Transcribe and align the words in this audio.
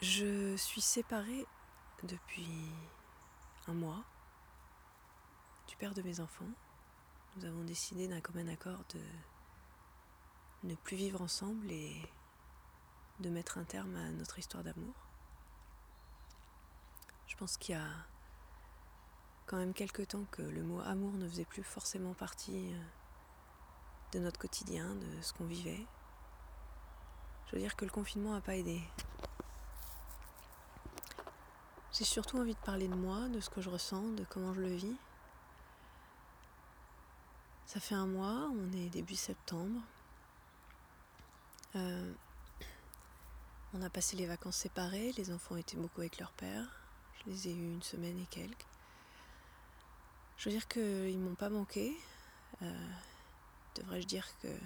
Je 0.00 0.54
suis 0.54 0.80
séparée 0.80 1.44
depuis 2.04 2.70
un 3.66 3.74
mois 3.74 4.04
du 5.66 5.74
père 5.74 5.92
de 5.92 6.02
mes 6.02 6.20
enfants. 6.20 6.48
Nous 7.36 7.44
avons 7.44 7.64
décidé 7.64 8.06
d'un 8.06 8.20
commun 8.20 8.46
accord 8.46 8.84
de 8.94 9.00
ne 10.68 10.76
plus 10.76 10.96
vivre 10.96 11.20
ensemble 11.20 11.68
et 11.72 12.00
de 13.18 13.28
mettre 13.28 13.58
un 13.58 13.64
terme 13.64 13.96
à 13.96 14.10
notre 14.10 14.38
histoire 14.38 14.62
d'amour. 14.62 14.94
Je 17.26 17.34
pense 17.36 17.56
qu'il 17.56 17.74
y 17.74 17.78
a 17.78 17.88
quand 19.46 19.56
même 19.56 19.74
quelque 19.74 20.02
temps 20.02 20.26
que 20.30 20.42
le 20.42 20.62
mot 20.62 20.78
amour 20.78 21.14
ne 21.14 21.28
faisait 21.28 21.44
plus 21.44 21.64
forcément 21.64 22.14
partie 22.14 22.72
euh, 22.72 22.82
de 24.12 24.20
notre 24.20 24.38
quotidien, 24.38 24.94
de 24.94 25.22
ce 25.22 25.32
qu'on 25.32 25.46
vivait. 25.46 25.84
Je 27.46 27.56
veux 27.56 27.62
dire 27.62 27.74
que 27.74 27.84
le 27.84 27.90
confinement 27.90 28.34
n'a 28.34 28.40
pas 28.40 28.54
aidé. 28.54 28.80
J'ai 31.98 32.04
surtout 32.04 32.38
envie 32.38 32.54
de 32.54 32.60
parler 32.60 32.86
de 32.86 32.94
moi, 32.94 33.28
de 33.28 33.40
ce 33.40 33.50
que 33.50 33.60
je 33.60 33.68
ressens, 33.68 34.12
de 34.12 34.22
comment 34.30 34.54
je 34.54 34.60
le 34.60 34.72
vis. 34.72 34.94
Ça 37.66 37.80
fait 37.80 37.96
un 37.96 38.06
mois, 38.06 38.48
on 38.54 38.72
est 38.72 38.88
début 38.88 39.16
septembre. 39.16 39.80
Euh, 41.74 42.12
on 43.74 43.82
a 43.82 43.90
passé 43.90 44.16
les 44.16 44.26
vacances 44.26 44.58
séparées, 44.58 45.12
les 45.16 45.32
enfants 45.32 45.56
étaient 45.56 45.76
beaucoup 45.76 46.00
avec 46.02 46.20
leur 46.20 46.30
père. 46.30 46.70
Je 47.18 47.32
les 47.32 47.48
ai 47.48 47.52
eus 47.52 47.72
une 47.72 47.82
semaine 47.82 48.16
et 48.20 48.26
quelques. 48.26 48.66
Je 50.36 50.48
veux 50.48 50.54
dire 50.54 50.68
qu'ils 50.68 51.18
m'ont 51.18 51.34
pas 51.34 51.48
manqué. 51.48 51.96
Euh, 52.62 52.90
Devrais-je 53.74 54.06
dire 54.06 54.28
que 54.40 54.56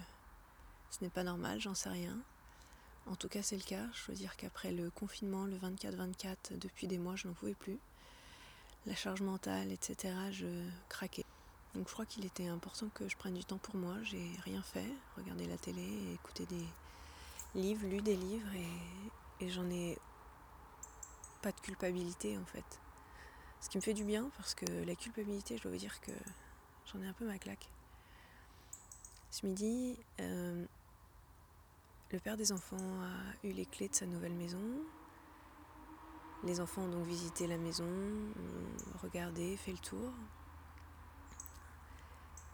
ce 0.91 1.03
n'est 1.03 1.09
pas 1.09 1.23
normal, 1.23 1.59
j'en 1.59 1.73
sais 1.73 1.89
rien. 1.89 2.15
En 3.07 3.15
tout 3.15 3.27
cas, 3.27 3.41
c'est 3.41 3.57
le 3.57 3.63
cas. 3.63 3.85
Je 3.93 4.11
veux 4.11 4.17
dire 4.17 4.35
qu'après 4.37 4.71
le 4.71 4.89
confinement, 4.89 5.45
le 5.45 5.57
24-24, 5.57 6.57
depuis 6.57 6.87
des 6.87 6.97
mois, 6.97 7.15
je 7.15 7.27
n'en 7.27 7.33
pouvais 7.33 7.53
plus. 7.53 7.77
La 8.85 8.95
charge 8.95 9.21
mentale, 9.21 9.71
etc., 9.71 10.13
je 10.31 10.47
craquais. 10.89 11.25
Donc 11.73 11.87
je 11.87 11.93
crois 11.93 12.05
qu'il 12.05 12.25
était 12.25 12.47
important 12.47 12.87
que 12.93 13.07
je 13.09 13.17
prenne 13.17 13.33
du 13.33 13.43
temps 13.43 13.57
pour 13.57 13.75
moi. 13.75 13.95
J'ai 14.03 14.29
rien 14.43 14.61
fait, 14.61 14.89
regardé 15.17 15.47
la 15.47 15.57
télé, 15.57 15.85
écouté 16.13 16.45
des 16.45 16.65
livres, 17.55 17.87
lu 17.87 18.01
des 18.01 18.15
livres 18.15 18.53
et, 19.39 19.49
j'en 19.49 19.69
ai 19.69 19.97
pas 21.41 21.51
de 21.51 21.59
culpabilité 21.59 22.37
en 22.37 22.45
fait. 22.45 22.63
Ce 23.59 23.69
qui 23.69 23.77
me 23.77 23.81
fait 23.81 23.93
du 23.93 24.05
bien 24.05 24.29
parce 24.37 24.53
que 24.53 24.65
la 24.85 24.95
culpabilité, 24.95 25.57
je 25.57 25.63
dois 25.63 25.71
vous 25.71 25.77
dire 25.77 25.99
que 25.99 26.11
j'en 26.85 27.01
ai 27.01 27.07
un 27.07 27.13
peu 27.13 27.25
ma 27.25 27.37
claque. 27.37 27.67
Ce 29.31 29.45
midi, 29.45 29.97
euh, 30.19 30.65
le 32.13 32.19
père 32.19 32.37
des 32.37 32.51
enfants 32.51 32.77
a 32.77 33.47
eu 33.47 33.51
les 33.53 33.65
clés 33.65 33.89
de 33.89 33.95
sa 33.95 34.05
nouvelle 34.05 34.35
maison. 34.35 34.61
Les 36.43 36.61
enfants 36.61 36.83
ont 36.83 36.89
donc 36.89 37.07
visité 37.07 37.47
la 37.47 37.57
maison, 37.57 37.89
regardé, 39.01 39.57
fait 39.57 39.71
le 39.71 39.79
tour. 39.79 40.11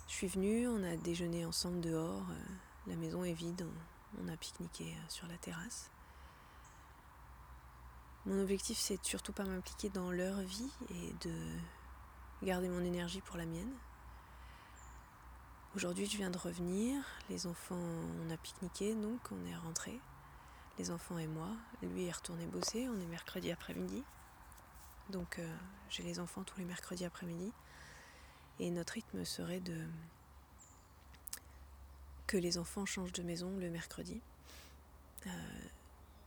Je 0.08 0.14
suis 0.14 0.28
venue, 0.28 0.66
on 0.70 0.82
a 0.84 0.96
déjeuné 0.96 1.46
ensemble 1.46 1.82
dehors. 1.82 2.26
La 2.88 2.96
maison 2.96 3.26
est 3.26 3.34
vide, 3.34 3.68
on 4.24 4.30
a 4.30 4.38
pique-niqué 4.38 4.96
sur 5.10 5.28
la 5.28 5.38
terrasse. 5.38 5.92
Mon 8.26 8.42
objectif, 8.42 8.78
c'est 8.78 9.04
surtout 9.04 9.34
pas 9.34 9.44
m'impliquer 9.44 9.90
dans 9.90 10.12
leur 10.12 10.40
vie 10.40 10.72
et 10.90 11.14
de 11.28 11.36
garder 12.44 12.70
mon 12.70 12.82
énergie 12.82 13.22
pour 13.22 13.36
la 13.36 13.46
mienne. 13.46 13.74
Aujourd'hui, 15.76 16.08
je 16.08 16.18
viens 16.18 16.32
de 16.32 16.38
revenir. 16.38 17.00
Les 17.30 17.46
enfants, 17.46 17.76
on 17.76 18.32
a 18.32 18.38
pique-niqué, 18.38 18.96
donc 18.96 19.20
on 19.32 19.46
est 19.46 19.56
rentré. 19.56 20.00
Les 20.80 20.90
enfants 20.90 21.20
et 21.20 21.28
moi. 21.28 21.50
Lui 21.84 22.06
est 22.06 22.12
retourné 22.12 22.48
bosser. 22.48 22.90
On 22.90 23.00
est 23.00 23.06
mercredi 23.06 23.52
après-midi. 23.52 24.04
Donc 25.12 25.38
euh, 25.38 25.56
j'ai 25.92 26.02
les 26.02 26.20
enfants 26.20 26.42
tous 26.42 26.58
les 26.58 26.66
mercredis 26.66 27.06
après-midi. 27.06 27.54
Et 28.60 28.72
notre 28.72 28.94
rythme 28.94 29.24
serait 29.24 29.60
de 29.60 29.86
que 32.26 32.38
les 32.38 32.58
enfants 32.58 32.88
changent 32.88 33.14
de 33.14 33.22
maison 33.22 33.56
le 33.58 33.70
mercredi. 33.70 34.22
Euh, 35.28 35.30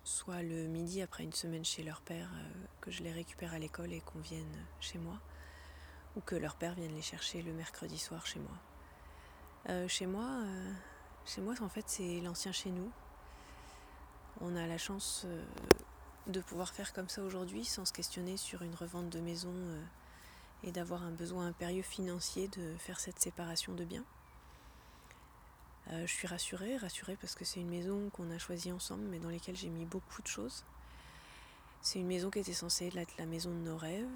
soit 0.04 0.42
le 0.42 0.68
midi 0.68 1.02
après 1.02 1.24
une 1.24 1.32
semaine 1.32 1.64
chez 1.64 1.82
leur 1.82 2.00
père, 2.00 2.30
euh, 2.32 2.48
que 2.80 2.92
je 2.92 3.02
les 3.02 3.12
récupère 3.12 3.54
à 3.54 3.58
l'école 3.58 3.92
et 3.92 4.02
qu'on 4.02 4.20
vienne 4.20 4.66
chez 4.78 4.98
moi. 4.98 5.18
Ou 6.14 6.20
que 6.20 6.36
leur 6.36 6.54
père 6.54 6.74
vienne 6.74 6.94
les 6.94 7.02
chercher 7.02 7.42
le 7.42 7.52
mercredi 7.52 7.98
soir 7.98 8.24
chez 8.24 8.38
moi. 8.38 8.56
Euh, 9.68 9.86
chez 9.86 10.06
moi, 10.06 10.24
euh, 10.24 10.72
chez 11.24 11.40
moi 11.40 11.54
en 11.60 11.68
fait 11.68 11.84
c'est 11.86 12.20
l'ancien 12.20 12.50
chez 12.50 12.70
nous. 12.70 12.90
On 14.40 14.56
a 14.56 14.66
la 14.66 14.78
chance 14.78 15.22
euh, 15.26 15.44
de 16.26 16.40
pouvoir 16.40 16.70
faire 16.70 16.92
comme 16.92 17.08
ça 17.08 17.22
aujourd'hui 17.22 17.64
sans 17.64 17.84
se 17.84 17.92
questionner 17.92 18.36
sur 18.36 18.62
une 18.62 18.74
revente 18.74 19.08
de 19.08 19.20
maison 19.20 19.54
et 20.64 20.72
d'avoir 20.72 21.04
un 21.04 21.12
besoin 21.12 21.46
impérieux 21.46 21.82
financier 21.82 22.48
de 22.48 22.74
faire 22.78 22.98
cette 22.98 23.20
séparation 23.20 23.74
de 23.74 23.84
biens. 23.84 24.04
je 25.90 26.06
suis 26.06 26.28
rassurée, 26.28 26.76
rassurée 26.76 27.16
parce 27.20 27.34
que 27.34 27.44
c'est 27.44 27.60
une 27.60 27.68
maison 27.68 28.10
qu'on 28.10 28.30
a 28.30 28.38
choisie 28.38 28.72
ensemble 28.72 29.02
mais 29.04 29.18
dans 29.18 29.30
laquelle 29.30 29.56
j'ai 29.56 29.68
mis 29.68 29.84
beaucoup 29.84 30.22
de 30.22 30.28
choses. 30.28 30.64
C'est 31.82 31.98
une 31.98 32.06
maison 32.06 32.30
qui 32.30 32.38
était 32.38 32.52
censée 32.52 32.92
être 32.94 33.16
la 33.18 33.26
maison 33.26 33.50
de 33.50 33.56
nos 33.56 33.76
rêves. 33.76 34.06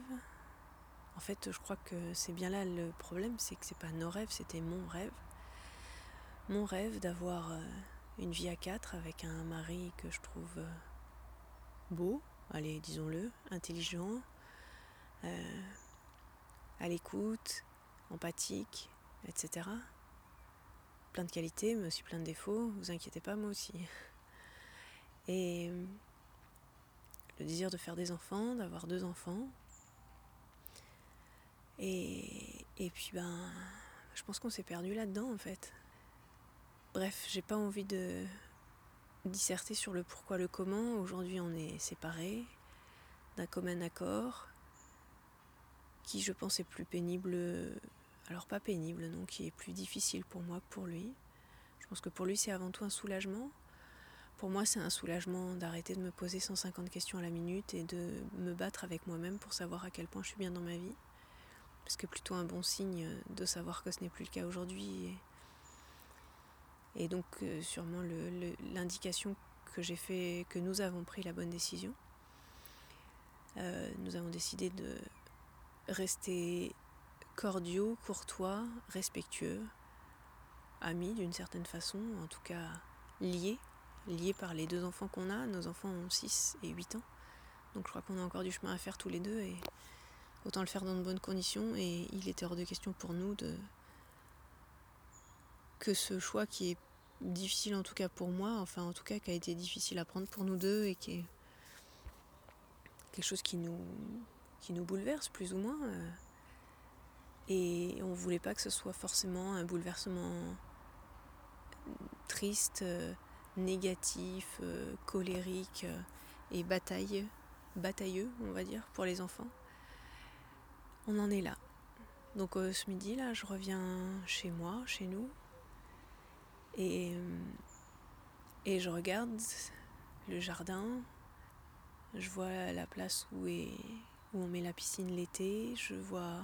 En 1.16 1.20
fait, 1.20 1.50
je 1.50 1.58
crois 1.58 1.76
que 1.76 1.96
c'est 2.14 2.32
bien 2.32 2.50
là 2.50 2.64
le 2.64 2.90
problème, 2.98 3.34
c'est 3.38 3.56
que 3.56 3.66
c'est 3.66 3.78
pas 3.78 3.90
nos 3.90 4.10
rêves, 4.10 4.30
c'était 4.30 4.60
mon 4.60 4.86
rêve 4.86 5.10
mon 6.48 6.64
rêve 6.64 7.00
d'avoir 7.00 7.50
euh, 7.50 7.60
une 8.18 8.30
vie 8.30 8.48
à 8.48 8.56
quatre 8.56 8.94
avec 8.94 9.24
un 9.24 9.44
mari 9.44 9.92
que 9.96 10.10
je 10.10 10.20
trouve 10.20 10.58
euh, 10.58 10.72
beau, 11.90 12.22
allez, 12.50 12.78
disons-le, 12.80 13.32
intelligent, 13.50 14.20
euh, 15.24 15.62
à 16.78 16.88
l'écoute, 16.88 17.64
empathique, 18.10 18.88
etc. 19.26 19.68
Plein 21.12 21.24
de 21.24 21.30
qualités, 21.30 21.74
mais 21.74 21.88
aussi 21.88 22.04
plein 22.04 22.20
de 22.20 22.24
défauts, 22.24 22.70
vous 22.76 22.90
inquiétez 22.92 23.20
pas, 23.20 23.34
moi 23.34 23.50
aussi. 23.50 23.74
Et 25.28 25.72
le 27.40 27.44
désir 27.44 27.70
de 27.70 27.76
faire 27.76 27.96
des 27.96 28.12
enfants, 28.12 28.54
d'avoir 28.54 28.86
deux 28.86 29.02
enfants. 29.02 29.48
Et, 31.80 32.64
et 32.78 32.90
puis 32.90 33.10
ben, 33.12 33.50
je 34.14 34.22
pense 34.22 34.38
qu'on 34.38 34.48
s'est 34.48 34.62
perdu 34.62 34.94
là-dedans 34.94 35.32
en 35.32 35.38
fait. 35.38 35.72
Bref, 36.96 37.26
j'ai 37.28 37.42
pas 37.42 37.58
envie 37.58 37.84
de 37.84 38.24
disserter 39.26 39.74
sur 39.74 39.92
le 39.92 40.02
pourquoi, 40.02 40.38
le 40.38 40.48
comment. 40.48 40.94
Aujourd'hui, 40.94 41.40
on 41.40 41.52
est 41.52 41.78
séparés 41.78 42.42
d'un 43.36 43.44
commun 43.44 43.82
accord 43.82 44.48
qui, 46.04 46.22
je 46.22 46.32
pense, 46.32 46.58
est 46.58 46.64
plus 46.64 46.86
pénible. 46.86 47.36
Alors, 48.28 48.46
pas 48.46 48.60
pénible, 48.60 49.08
non, 49.08 49.26
qui 49.26 49.46
est 49.46 49.50
plus 49.50 49.74
difficile 49.74 50.24
pour 50.24 50.40
moi 50.40 50.60
que 50.60 50.74
pour 50.74 50.86
lui. 50.86 51.12
Je 51.80 51.86
pense 51.86 52.00
que 52.00 52.08
pour 52.08 52.24
lui, 52.24 52.38
c'est 52.38 52.50
avant 52.50 52.70
tout 52.70 52.86
un 52.86 52.88
soulagement. 52.88 53.50
Pour 54.38 54.48
moi, 54.48 54.64
c'est 54.64 54.80
un 54.80 54.88
soulagement 54.88 55.54
d'arrêter 55.54 55.94
de 55.94 56.00
me 56.00 56.10
poser 56.10 56.40
150 56.40 56.88
questions 56.88 57.18
à 57.18 57.22
la 57.22 57.28
minute 57.28 57.74
et 57.74 57.84
de 57.84 58.10
me 58.38 58.54
battre 58.54 58.84
avec 58.84 59.06
moi-même 59.06 59.38
pour 59.38 59.52
savoir 59.52 59.84
à 59.84 59.90
quel 59.90 60.08
point 60.08 60.22
je 60.22 60.28
suis 60.28 60.38
bien 60.38 60.50
dans 60.50 60.62
ma 60.62 60.78
vie. 60.78 60.96
Parce 61.84 61.98
que 61.98 62.06
plutôt 62.06 62.36
un 62.36 62.44
bon 62.44 62.62
signe 62.62 63.06
de 63.28 63.44
savoir 63.44 63.82
que 63.82 63.90
ce 63.90 64.00
n'est 64.00 64.08
plus 64.08 64.24
le 64.24 64.30
cas 64.30 64.46
aujourd'hui. 64.46 65.14
Et 66.96 67.08
donc 67.08 67.24
euh, 67.42 67.60
sûrement 67.60 68.02
l'indication 68.72 69.36
que 69.74 69.82
j'ai 69.82 69.96
fait, 69.96 70.46
que 70.48 70.58
nous 70.58 70.80
avons 70.80 71.04
pris 71.04 71.22
la 71.22 71.32
bonne 71.32 71.50
décision. 71.50 71.92
Euh, 73.58 73.90
nous 73.98 74.16
avons 74.16 74.28
décidé 74.30 74.70
de 74.70 74.96
rester 75.88 76.74
cordiaux, 77.36 77.96
courtois, 78.06 78.64
respectueux, 78.88 79.62
amis 80.80 81.12
d'une 81.14 81.32
certaine 81.32 81.66
façon, 81.66 82.00
en 82.22 82.26
tout 82.26 82.40
cas 82.44 82.68
liés, 83.20 83.58
liés 84.06 84.34
par 84.34 84.54
les 84.54 84.66
deux 84.66 84.84
enfants 84.84 85.08
qu'on 85.08 85.30
a. 85.30 85.46
Nos 85.46 85.66
enfants 85.66 85.90
ont 85.90 86.10
6 86.10 86.56
et 86.62 86.68
8 86.68 86.96
ans. 86.96 87.02
Donc 87.74 87.86
je 87.86 87.90
crois 87.90 88.02
qu'on 88.02 88.18
a 88.18 88.22
encore 88.22 88.42
du 88.42 88.52
chemin 88.52 88.72
à 88.72 88.78
faire 88.78 88.96
tous 88.96 89.10
les 89.10 89.20
deux 89.20 89.40
et 89.40 89.56
autant 90.46 90.60
le 90.60 90.66
faire 90.66 90.82
dans 90.82 90.94
de 90.94 91.02
bonnes 91.02 91.20
conditions. 91.20 91.76
Et 91.76 92.08
il 92.12 92.28
était 92.28 92.46
hors 92.46 92.56
de 92.56 92.64
question 92.64 92.92
pour 92.92 93.12
nous 93.12 93.34
de 93.34 93.54
que 95.78 95.92
ce 95.92 96.18
choix 96.18 96.46
qui 96.46 96.70
est 96.70 96.78
difficile 97.20 97.74
en 97.74 97.82
tout 97.82 97.94
cas 97.94 98.08
pour 98.08 98.28
moi, 98.28 98.58
enfin 98.60 98.82
en 98.82 98.92
tout 98.92 99.04
cas 99.04 99.18
qui 99.18 99.30
a 99.30 99.34
été 99.34 99.54
difficile 99.54 99.98
à 99.98 100.04
prendre 100.04 100.28
pour 100.28 100.44
nous 100.44 100.56
deux 100.56 100.84
et 100.84 100.94
qui 100.94 101.12
est 101.12 101.24
quelque 103.12 103.24
chose 103.24 103.42
qui 103.42 103.56
nous, 103.56 104.84
bouleverse 104.84 105.28
plus 105.28 105.54
ou 105.54 105.58
moins. 105.58 105.78
Euh. 105.84 106.10
Et 107.48 107.98
on 108.02 108.08
ne 108.08 108.14
voulait 108.14 108.38
pas 108.38 108.54
que 108.54 108.60
ce 108.60 108.70
soit 108.70 108.92
forcément 108.92 109.54
un 109.54 109.64
bouleversement 109.64 110.32
triste, 112.28 112.82
euh, 112.82 113.14
négatif, 113.56 114.58
euh, 114.62 114.94
colérique 115.06 115.86
et 116.50 116.62
batailleux, 116.62 117.26
batailleux, 117.76 118.28
on 118.42 118.52
va 118.52 118.64
dire, 118.64 118.82
pour 118.92 119.04
les 119.04 119.20
enfants. 119.20 119.46
On 121.06 121.18
en 121.18 121.30
est 121.30 121.40
là. 121.40 121.56
Donc 122.34 122.54
ce 122.54 122.90
midi, 122.90 123.16
là, 123.16 123.32
je 123.32 123.46
reviens 123.46 123.80
chez 124.26 124.50
moi, 124.50 124.82
chez 124.84 125.06
nous, 125.06 125.30
et, 126.76 127.12
et 128.64 128.80
je 128.80 128.90
regarde 128.90 129.40
le 130.28 130.40
jardin, 130.40 130.84
Je 132.18 132.30
vois 132.30 132.72
la 132.72 132.86
place 132.86 133.26
où, 133.32 133.46
où 133.46 134.38
on 134.38 134.46
met 134.46 134.62
la 134.62 134.72
piscine 134.72 135.14
l'été. 135.14 135.74
Je 135.76 135.94
vois 135.94 136.40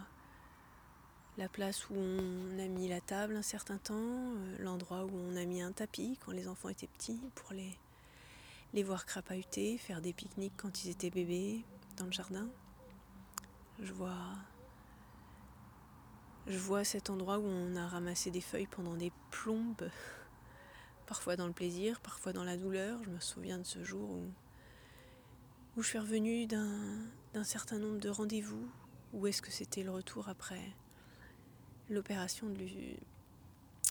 la 1.39 1.49
place 1.49 1.89
où 1.89 1.95
on 1.95 2.59
a 2.59 2.67
mis 2.67 2.89
la 2.89 3.01
table 3.01 3.37
un 3.37 3.43
certain 3.43 3.79
temps. 3.79 3.95
euh, 3.97 4.57
L'endroit 4.59 5.05
où 5.05 5.11
on 5.15 5.37
a 5.37 5.45
mis 5.47 5.63
un 5.63 5.73
tapis 5.73 6.19
quand 6.25 6.33
les 6.33 6.47
enfants 6.47 6.69
étaient 6.69 6.89
petits 6.89 7.21
pour 7.35 7.55
les, 7.55 7.79
les 8.75 8.83
voir 8.83 9.07
crapahuter, 9.07 9.79
faire 9.79 10.03
des 10.03 10.13
pique-niques 10.13 10.57
quand 10.59 10.85
ils 10.85 10.91
étaient 10.91 11.11
bébés 11.11 11.65
dans 11.97 12.05
le 12.05 12.13
jardin. 12.13 12.49
Je 13.81 13.93
vois, 13.95 14.27
je 16.47 16.59
vois 16.59 16.85
cet 16.85 17.09
endroit 17.09 17.39
où 17.39 17.47
on 17.47 17.77
a 17.77 17.87
ramassé 17.87 18.31
des 18.31 18.43
feuilles 18.43 18.67
pendant 18.67 18.95
des 18.95 19.11
plombes, 19.31 19.89
parfois 21.07 21.37
dans 21.37 21.47
le 21.47 21.53
plaisir, 21.53 22.01
parfois 22.01 22.33
dans 22.33 22.45
la 22.45 22.57
douleur. 22.57 23.03
Je 23.05 23.11
me 23.11 23.21
souviens 23.21 23.59
de 23.59 23.65
ce 23.65 23.85
jour 23.85 24.09
où, 24.11 25.83
je 25.83 25.87
suis 25.87 25.99
revenue 25.99 26.47
d'un 26.47 27.45
certain 27.45 27.79
nombre 27.79 27.99
de 27.99 28.09
rendez-vous, 28.09 28.69
ou 29.13 29.27
est-ce 29.27 29.43
que 29.43 29.51
c'était 29.51 29.83
le 29.83 29.91
retour 29.91 30.29
après 30.29 30.61
l'opération 31.91 32.49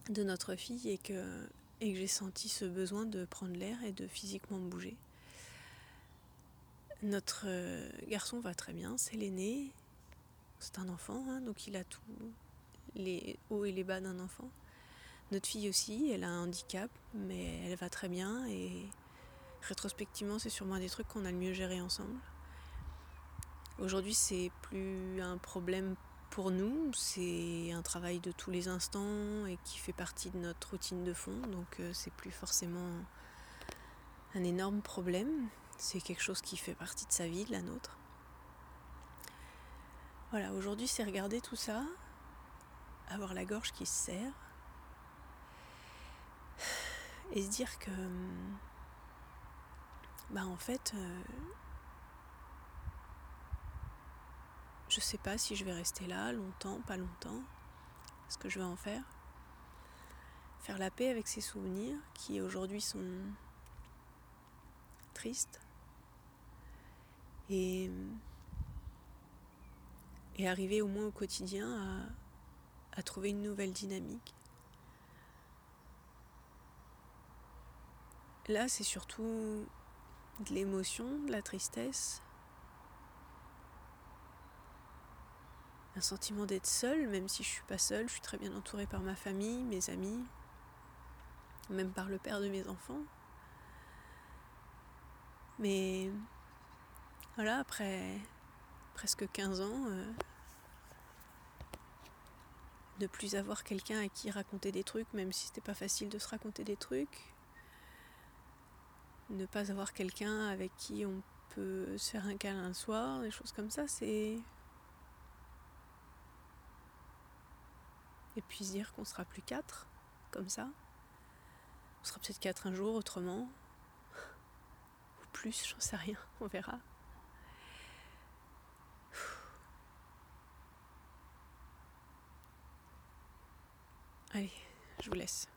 de, 0.10 0.24
notre 0.24 0.56
fille 0.56 0.90
et 0.90 0.98
que, 0.98 1.48
et 1.80 1.94
que 1.94 2.00
j'ai 2.00 2.08
senti 2.08 2.50
ce 2.50 2.66
besoin 2.66 3.06
de 3.06 3.26
prendre 3.26 3.56
l'air 3.56 3.82
et 3.84 3.92
de 3.92 4.08
physiquement 4.08 4.58
me 4.58 4.70
bouger. 4.70 4.96
Notre 7.04 7.46
euh, 7.48 7.90
garçon 8.08 8.40
va 8.40 8.54
très 8.54 8.74
bien, 8.74 8.96
c'est 8.98 9.18
l'aîné, 9.18 9.72
c'est 10.60 10.78
un 10.78 10.88
enfant, 10.90 11.26
hein, 11.30 11.42
donc 11.42 11.66
il 11.66 11.76
a 11.76 11.84
tous 11.84 12.02
les 12.96 13.38
hauts 13.50 13.66
et 13.66 13.72
les 13.72 13.84
bas 13.84 14.00
d'un 14.00 14.20
enfant. 14.20 14.50
Notre 15.32 15.48
fille 15.48 15.70
aussi, 15.70 16.12
elle 16.12 16.26
a 16.26 16.30
un 16.30 16.44
handicap, 16.44 16.92
mais 17.14 17.66
elle 17.66 17.78
va 17.78 17.90
très 17.90 18.10
bien 18.10 18.46
et 18.48 18.86
rétrospectivement, 19.62 20.40
c'est 20.40 20.50
sûrement 20.50 20.78
des 20.78 20.90
trucs 20.90 21.08
qu'on 21.08 21.24
a 21.24 21.32
le 21.32 21.38
mieux 21.38 21.54
géré 21.54 21.80
ensemble. 21.80 22.20
Aujourd'hui, 23.80 24.14
c'est 24.14 24.52
plus 24.62 25.22
un 25.22 25.38
problème 25.38 25.96
pour 26.32 26.52
nous, 26.52 26.92
c'est 26.94 27.72
un 27.72 27.82
travail 27.82 28.20
de 28.20 28.34
tous 28.34 28.52
les 28.52 28.68
instants 28.68 29.46
et 29.46 29.58
qui 29.64 29.78
fait 29.78 29.94
partie 29.94 30.32
de 30.32 30.38
notre 30.38 30.72
routine 30.72 31.06
de 31.06 31.14
fond, 31.14 31.38
donc 31.48 31.80
euh, 31.80 31.92
c'est 31.94 32.14
plus 32.14 32.32
forcément 32.32 32.90
un 34.36 34.44
énorme 34.44 34.82
problème. 34.82 35.48
C'est 35.78 36.02
quelque 36.02 36.22
chose 36.22 36.42
qui 36.42 36.58
fait 36.58 36.76
partie 36.76 37.06
de 37.06 37.12
sa 37.12 37.28
vie, 37.28 37.46
de 37.46 37.52
la 37.54 37.62
nôtre. 37.62 37.98
Voilà, 40.32 40.52
aujourd'hui, 40.52 40.88
c'est 40.88 41.04
regarder 41.04 41.40
tout 41.40 41.56
ça, 41.56 41.84
avoir 43.10 43.34
la 43.34 43.46
gorge 43.46 43.72
qui 43.72 43.86
se 43.86 43.94
serre 43.94 44.34
et 47.32 47.42
se 47.42 47.50
dire 47.50 47.80
que, 47.80 47.92
bah 50.32 50.46
en 50.46 50.58
fait, 50.58 50.94
euh, 50.96 51.22
je 54.90 55.00
sais 55.00 55.18
pas 55.18 55.38
si 55.38 55.56
je 55.56 55.64
vais 55.64 55.74
rester 55.74 56.08
là 56.08 56.34
longtemps, 56.34 56.82
pas 56.82 56.98
longtemps, 56.98 57.42
ce 58.28 58.38
que 58.38 58.50
je 58.50 58.60
vais 58.60 58.66
en 58.66 58.76
faire. 58.76 59.04
Faire 60.60 60.78
la 60.78 60.92
paix 60.92 61.10
avec 61.10 61.28
ces 61.28 61.42
souvenirs 61.42 61.98
qui 62.14 62.40
aujourd'hui 62.40 62.82
sont 62.82 63.24
tristes 65.14 65.60
et, 67.50 67.90
et 70.38 70.48
arriver 70.48 70.82
au 70.82 70.88
moins 70.88 71.08
au 71.08 71.12
quotidien 71.12 72.08
à 72.94 73.04
trouver 73.04 73.30
une 73.30 73.42
nouvelle 73.42 73.74
dynamique. 73.74 74.36
Là, 78.48 78.68
c'est 78.68 78.84
surtout 78.84 79.66
de 80.40 80.54
l'émotion, 80.54 81.06
de 81.28 81.32
la 81.32 81.42
tristesse, 81.42 82.22
un 85.96 86.02
sentiment 86.02 86.46
d'être 86.46 86.66
seule, 86.66 87.08
même 87.08 87.28
si 87.28 87.44
je 87.44 87.50
suis 87.50 87.64
pas 87.64 87.78
seule, 87.78 88.08
je 88.08 88.14
suis 88.14 88.22
très 88.22 88.38
bien 88.38 88.56
entourée 88.56 88.88
par 88.88 89.02
ma 89.02 89.16
famille, 89.16 89.64
mes 89.64 89.90
amis, 89.90 90.24
même 91.70 91.92
par 91.92 92.08
le 92.08 92.18
père 92.18 92.40
de 92.40 92.48
mes 92.48 92.68
enfants. 92.68 93.02
Mais 95.60 96.10
voilà, 97.36 97.60
après 97.60 98.20
presque 98.94 99.30
15 99.32 99.62
ans, 99.62 99.86
euh, 99.88 100.12
ne 103.00 103.08
plus 103.08 103.36
avoir 103.36 103.64
quelqu'un 103.64 104.00
à 104.00 104.08
qui 104.08 104.32
raconter 104.32 104.72
des 104.72 104.84
trucs, 104.84 105.12
même 105.14 105.32
si 105.32 105.48
c'était 105.48 105.62
pas 105.62 105.74
facile 105.74 106.10
de 106.10 106.20
se 106.20 106.28
raconter 106.28 106.64
des 106.64 106.78
trucs, 106.78 107.31
ne 109.32 109.46
pas 109.46 109.72
avoir 109.72 109.94
quelqu'un 109.94 110.48
avec 110.48 110.76
qui 110.78 111.06
on 111.06 111.22
peut 111.50 111.98
se 111.98 112.12
faire 112.12 112.26
un 112.26 112.38
câlin 112.38 112.68
le 112.68 112.74
soir, 112.74 113.22
des 113.22 113.32
choses 113.32 113.52
comme 113.52 113.70
ça, 113.70 113.88
c'est 113.88 114.38
et 118.38 118.42
puis 118.42 118.66
dire 118.66 118.94
qu'on 118.94 119.04
sera 119.04 119.26
plus 119.26 119.42
quatre, 119.42 119.88
comme 120.32 120.50
ça. 120.50 120.70
On 122.02 122.04
sera 122.06 122.20
peut-être 122.20 122.40
quatre 122.40 122.68
un 122.68 122.74
jour 122.74 122.96
autrement, 122.96 123.50
ou 125.22 125.26
plus, 125.34 125.66
j'en 125.68 125.80
sais 125.80 125.98
rien, 125.98 126.18
on 126.40 126.48
verra. 126.48 126.80
Allez, 134.34 134.52
je 135.02 135.10
vous 135.10 135.16
laisse. 135.16 135.48